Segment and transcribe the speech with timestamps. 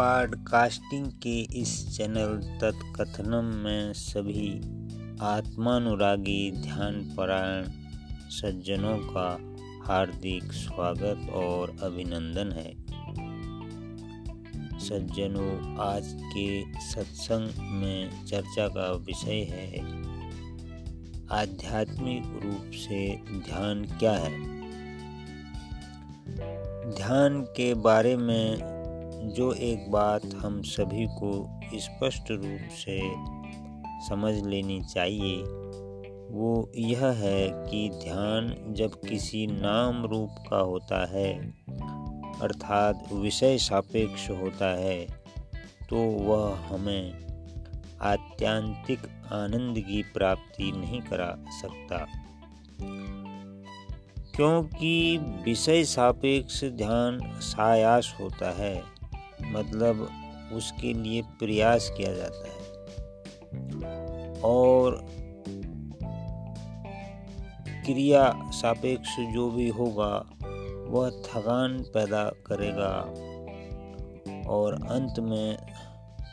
[0.00, 4.60] Podcasting के इस channel Tatkathanam में सभी
[5.20, 7.64] आत्मानुरागी ध्यान परायण
[8.30, 9.54] सज्जनों का
[9.86, 12.72] हार्दिक स्वागत और अभिनंदन है।
[14.78, 19.80] सज्जनों, आज के सत्संग में चर्चा का विषय है,
[21.30, 24.40] आध्यात्मिक रूप से ध्यान क्या है?
[26.90, 28.79] ध्यान के बारे में
[29.22, 33.00] जो एक बात हम सभी को स्पष्ट रूप से
[34.08, 35.36] समझ लेनी चाहिए,
[36.30, 41.32] वो यह है कि ध्यान जब किसी नाम रूप का होता है,
[42.42, 45.00] अर्थात विषय सापेक्ष होता है
[45.90, 47.12] तो वह हमें
[48.02, 48.98] आत्यांतिक
[49.32, 52.06] आनंद की प्राप्ति नहीं करा सकता।
[54.36, 58.99] क्योंकि विषय सापेक्ष ध्यान सायास होता है
[59.50, 60.08] मतलब
[60.52, 62.60] उसके लिए प्रयास किया जाता है।
[64.40, 65.06] और
[67.86, 70.24] क्रिया सापेक्ष जो भी होगा,
[70.88, 72.92] वह थकान पैदा करेगा
[74.48, 75.56] और अंत में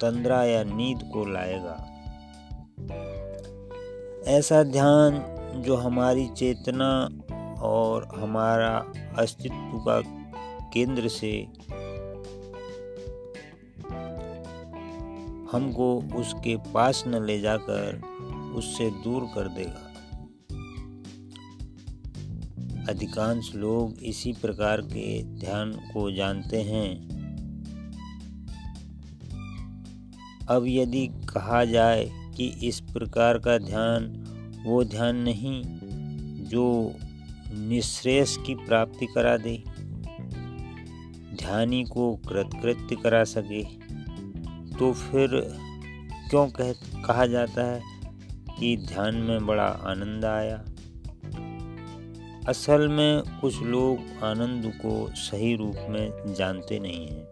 [0.01, 1.93] तंद्रा या नींद को लाएगा।
[4.27, 5.23] ऐसा ध्यान
[5.65, 7.09] जो हमारी चेतना
[7.61, 10.01] और हमारा अस्तित्व का
[10.73, 11.47] केंद्र से
[15.51, 18.01] हमको उसके पास न ले जाकर
[18.55, 19.83] उससे दूर कर देगा।
[22.89, 27.17] अधिकांश लोग इसी प्रकार के ध्यान को जानते हैं।
[30.47, 34.05] अब यदि कहा जाए कि इस प्रकार का ध्यान
[34.65, 35.63] वो ध्यान नहीं,
[36.43, 36.93] जो
[37.53, 39.63] निश्रेष की प्राप्ति करा दे,
[41.35, 43.86] ध्यानी को कृतकृत्य करा सके।
[44.79, 45.29] तो फिर
[46.29, 46.71] क्यों कह,
[47.07, 47.81] कहा जाता है
[48.59, 50.65] कि ध्यान में बड़ा आनंद आया?
[52.47, 57.27] असल में कुछ लोग आनंद को सही रूप में जानते नहीं हैं।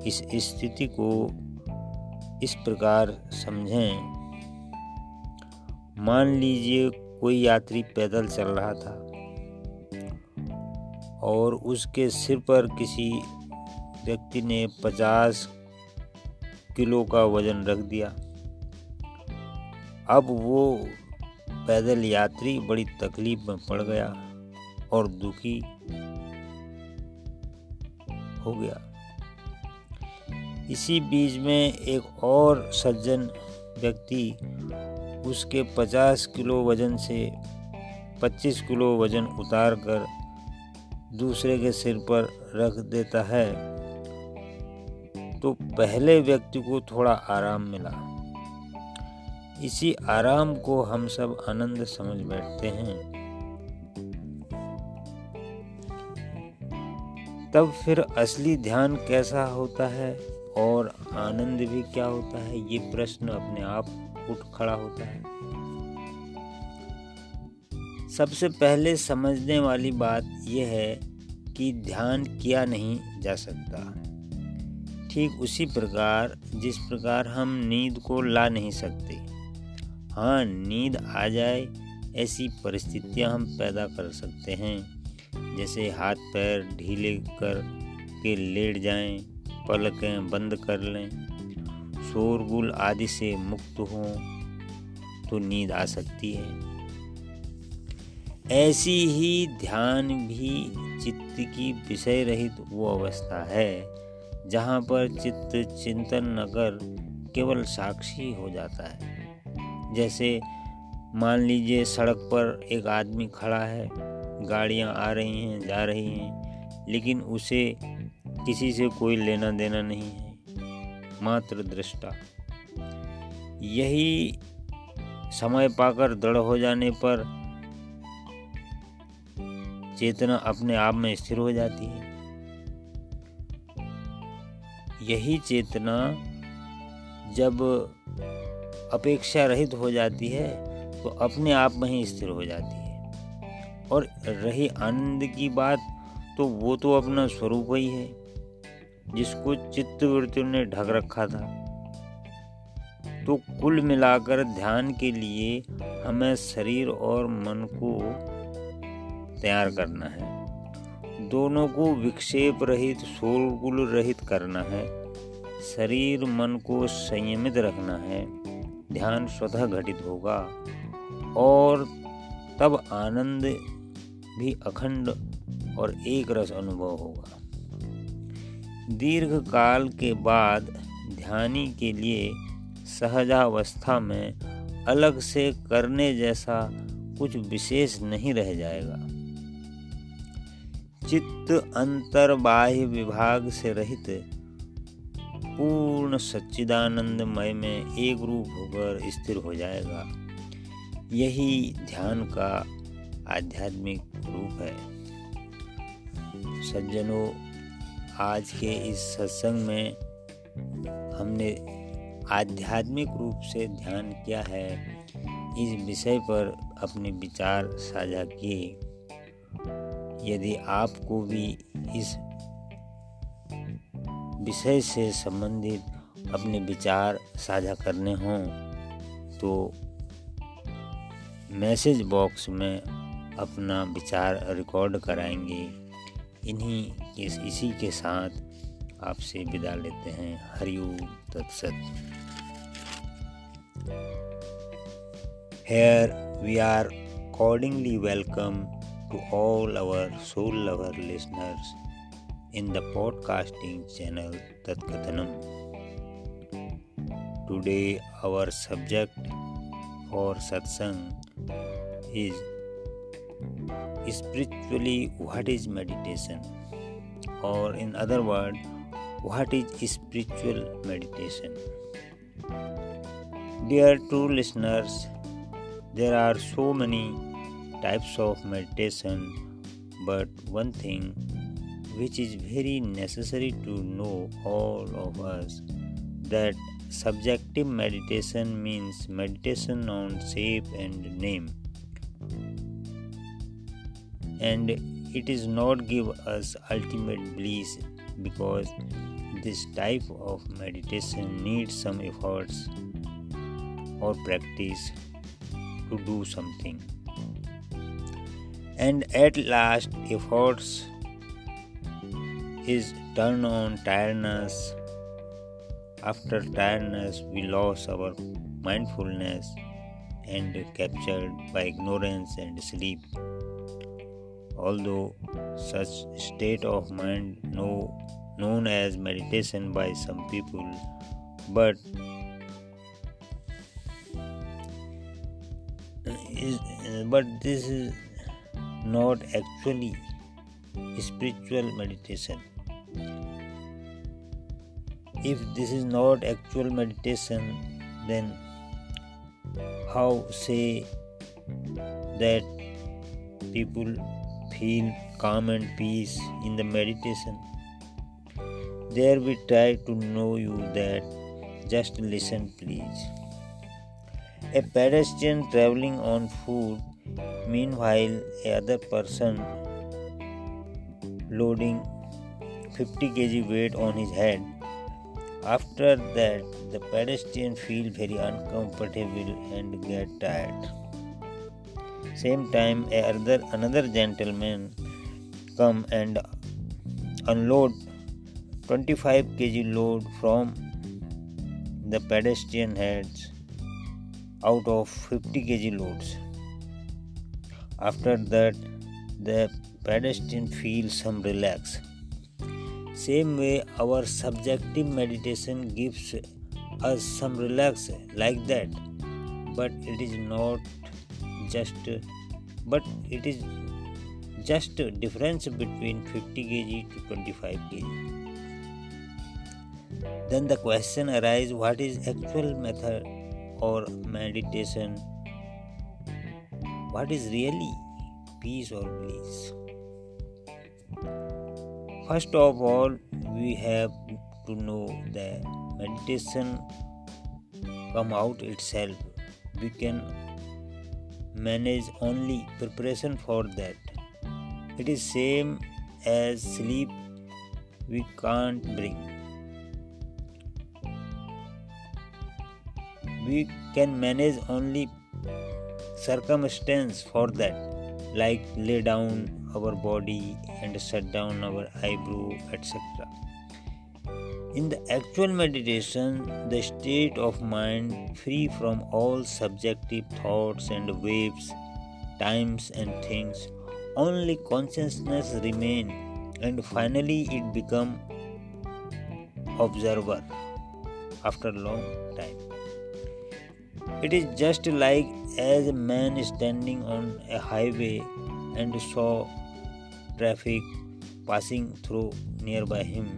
[0.00, 1.26] इस स्थिति को
[2.42, 4.20] इस प्रकार समझें।
[6.04, 9.06] मान लीजिए कोई यात्री पैदल चल रहा था
[11.22, 13.22] और उसके सिर पर किसी
[14.04, 15.59] व्यक्ति ने पचास
[16.76, 18.08] किलो का वज़न रख दिया।
[20.16, 20.86] अब वो
[21.50, 24.14] पैदल यात्री बड़ी तकलीफ़ में पड़ गया
[24.92, 25.58] और दुखी
[28.40, 28.86] हो गया।
[30.70, 33.30] इसी बीच में एक और सज्जन
[33.78, 34.32] व्यक्ति
[35.26, 37.32] उसके 50 किलो वज़न से
[38.22, 40.06] 25 किलो वज़न उतार कर
[41.16, 43.69] दूसरे के सिर पर रख देता है।
[45.42, 48.16] तो पहले व्यक्ति को थोड़ा आराम मिला।
[49.64, 53.20] इसी आराम को हम सब आनंद समझ बैठते हैं।
[57.54, 60.18] तब फिर असली ध्यान कैसा होता है
[60.56, 63.86] और आनंद भी क्या होता है, ये प्रश्न अपने आप
[64.30, 65.22] उठ खड़ा होता है।
[68.08, 71.00] सबसे पहले समझने वाली बात यह है
[71.56, 73.99] कि ध्यान किया नहीं जा सकता।
[75.10, 79.14] ठीक उसी प्रकार जिस प्रकार हम नींद को ला नहीं सकते।
[80.14, 81.66] हाँ नींद आ जाए
[82.16, 87.60] ऐसी परिस्थितियाँ हम पैदा कर सकते हैं। जैसे हाथ पैर ढीले कर
[88.22, 89.18] के लेट जाएँ,
[89.68, 91.08] पलकें बंद कर लें
[92.02, 94.10] शोरगुल आदि से मुक्त हों
[95.30, 96.48] तो नींद आ सकती है।
[98.52, 100.72] ऐसी ही ध्यान भी
[101.04, 103.99] चित्त की विषय रहित वो अवस्था है।
[104.50, 105.50] जहाँ पर चित्त
[105.84, 106.78] चिंतन नगर
[107.34, 110.40] केवल साक्षी हो जाता है। जैसे
[111.14, 113.88] मान लीजिए सड़क पर एक आदमी खड़ा है,
[114.46, 117.76] गाड़ियाँ आ रही हैं, जा रही हैं, लेकिन उसे
[118.46, 120.34] किसी से कोई लेना देना नहीं है,
[121.22, 122.10] मात्र दृष्टा।
[123.62, 124.38] यही
[125.32, 127.24] समय पाकर दृढ़ हो जाने पर
[129.98, 131.99] चेतना अपने आप में स्थिर हो जाती है।
[135.10, 135.96] यही चेतना
[137.36, 137.62] जब
[138.92, 140.48] अपेक्षा रहित हो जाती है
[141.02, 145.78] तो अपने आप में ही स्थिर हो जाती है। और रही आनंद की बात
[146.38, 148.06] तो वो तो अपना स्वरूप ही है,
[149.14, 151.46] जिसको चित्तवृत्ति ने ढक रखा था।
[153.26, 155.62] तो कुल मिलाकर ध्यान के लिए
[156.06, 157.98] हमें शरीर और मन को
[159.40, 160.39] तैयार करना है।
[161.30, 165.14] दोनों को विक्षेप रहित, शोरगुल रहित करना है।
[165.62, 168.26] शरीर, मन को संयमित रखना है।
[168.92, 170.64] ध्यान स्वतः घटित होगा।
[171.36, 171.88] और
[172.58, 173.42] तब आनंद
[174.38, 175.08] भी अखंड
[175.78, 177.38] और एक रस अनुभव होगा।
[178.94, 180.62] दीर्घ काल के बाद
[181.14, 182.30] ध्यानी के लिए
[182.84, 184.34] सहजावस्था में
[184.84, 186.70] अलग से करने जैसा
[187.18, 189.19] कुछ विशेष नहीं रह जाएगा।
[191.10, 194.30] चित्त अंतर बाह्य विभाग से रहित
[195.44, 200.28] पूर्ण सच्चिदानंदमय में एक रूप होकर स्थिर हो जाएगा।
[201.12, 202.66] यही ध्यान का
[203.36, 204.76] आध्यात्मिक रूप है।
[206.62, 207.30] सज्जनों,
[208.16, 209.92] आज के इस सत्संग में
[211.18, 211.50] हमने
[212.30, 214.96] आध्यात्मिक रूप से ध्यान किया है।
[215.58, 216.46] इस विषय पर
[216.82, 218.89] अपने विचार साझा किए।
[220.24, 222.16] यदि आपको भी इस
[224.46, 225.82] विषय से संबंधित
[226.34, 228.44] अपने विचार साझा करने हों
[229.38, 229.72] तो
[231.50, 232.80] मैसेज बॉक्स में
[233.38, 235.90] अपना विचार रिकॉर्ड कराएँगे।
[236.50, 238.30] इन्हीं इस इसी के साथ
[239.04, 240.96] आपसे विदा लेते हैं। हरिओम
[241.32, 241.72] तत्सत।
[245.68, 246.12] Here
[246.42, 251.74] we are accordingly welcome to all our soul lover listeners
[252.52, 254.32] in the podcasting channel
[254.64, 255.30] Tatkathanam.
[257.48, 259.12] Today our subject
[260.10, 261.00] for satsang
[262.12, 262.34] is
[264.18, 266.40] spiritually what is meditation
[267.42, 268.58] or in other words
[269.22, 271.54] what is spiritual meditation
[273.68, 275.06] dear true listeners
[275.94, 277.29] there are so many
[277.82, 279.62] types of meditation,
[280.06, 281.14] but one thing
[281.96, 285.60] which is very necessary to know all of us
[286.22, 286.54] that
[286.88, 291.48] subjective meditation means meditation on shape and name
[294.40, 294.70] and
[295.14, 297.78] it is not give us ultimate bliss
[298.22, 298.68] because
[299.42, 302.68] this type of meditation needs some efforts
[304.00, 304.90] or practice
[305.90, 306.80] to do something.
[308.80, 310.86] And at last, efforts
[312.66, 314.74] is turned on tiredness.
[316.02, 318.14] After tiredness, we lose our
[318.62, 319.46] mindfulness
[320.26, 323.00] and captured by ignorance and sleep.
[324.56, 325.14] Although
[325.58, 327.92] such state of mind know,
[328.38, 330.64] known as meditation by some people,
[331.50, 331.76] but
[336.30, 336.58] is
[337.06, 337.92] but this is
[338.84, 339.96] not actually
[340.98, 342.40] spiritual meditation.
[345.24, 347.56] If this is not actual meditation
[348.08, 348.32] then
[349.92, 350.86] how say
[352.18, 352.42] that
[353.52, 353.94] people
[354.58, 357.38] feel calm and peace in the meditation?
[358.90, 361.02] There we try to know you that
[361.68, 363.04] just listen please.
[364.54, 366.80] A pedestrian traveling on foot,
[367.48, 369.42] meanwhile, other person
[371.30, 371.82] loading
[372.76, 374.42] 50 kg weight on his head.
[375.44, 376.42] After that,
[376.72, 380.68] the pedestrian feel very uncomfortable and get tired.
[382.14, 384.74] Same time, other, another gentleman
[385.56, 386.18] come and
[387.26, 387.72] unload
[388.66, 390.54] 25 kg load from
[391.86, 393.32] the pedestrian heads
[394.44, 396.16] out of 50 kg loads.
[397.80, 398.54] After that,
[399.18, 399.50] the
[399.84, 401.78] pedestrian feels some relax.
[402.94, 406.14] Same way, our subjective meditation gives
[406.82, 408.68] us some relax like that,
[409.56, 410.60] but it is not
[411.48, 411.74] just,
[412.66, 413.42] but it is
[414.44, 418.30] just a difference between 50 kg to 25 kg.
[420.28, 423.06] Then the question arises: What is actual method
[423.60, 424.96] or meditation
[426.90, 427.72] what is really
[428.40, 429.52] peace or bliss?
[432.08, 432.96] First of all
[433.34, 433.92] we have
[434.46, 435.42] to know that
[435.78, 436.58] meditation
[437.92, 438.96] come out itself.
[439.60, 440.02] We can
[441.34, 443.76] manage only preparation for that.
[444.78, 445.60] It is same
[446.04, 446.88] as sleep
[447.88, 448.96] we can't bring.
[453.26, 454.88] We can manage only
[456.06, 457.56] circumstance for that
[458.14, 459.10] like lay down
[459.54, 463.06] our body and shut down our eyebrow etc
[464.60, 471.52] In the actual meditation, the state of mind free from all subjective thoughts and waves,
[472.18, 473.46] times and things,
[473.96, 475.92] only consciousness remain
[476.42, 478.00] and finally it become
[479.58, 480.20] observer
[481.24, 481.84] after long
[482.16, 482.36] time.
[484.02, 485.06] It is just like
[485.42, 487.98] as a man standing on a highway
[488.56, 489.26] and saw
[490.18, 490.62] traffic
[491.26, 492.10] passing through
[492.48, 493.08] nearby him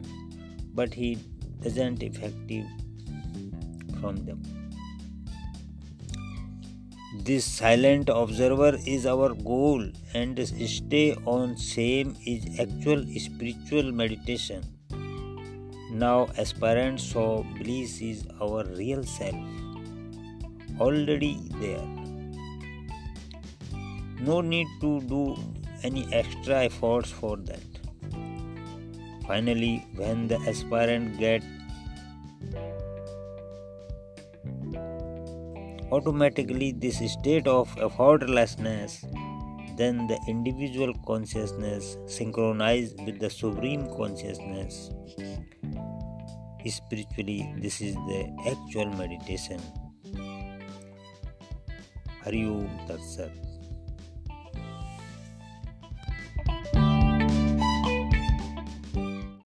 [0.74, 1.18] but he
[1.62, 2.66] doesn't effective
[4.00, 4.42] from them.
[7.24, 14.62] This silent observer is our goal and stay on same is actual spiritual meditation.
[15.92, 19.36] Now aspirant so bliss is our real self
[20.80, 22.01] already there.
[24.24, 25.36] No need to do
[25.82, 27.60] any extra efforts for that.
[29.26, 31.42] Finally, when the aspirant get
[35.90, 39.02] automatically this state of effortlessness,
[39.76, 44.90] then the individual consciousness synchronized with the supreme consciousness.
[46.64, 49.60] Spiritually, this is the actual meditation.
[52.22, 52.46] Hari.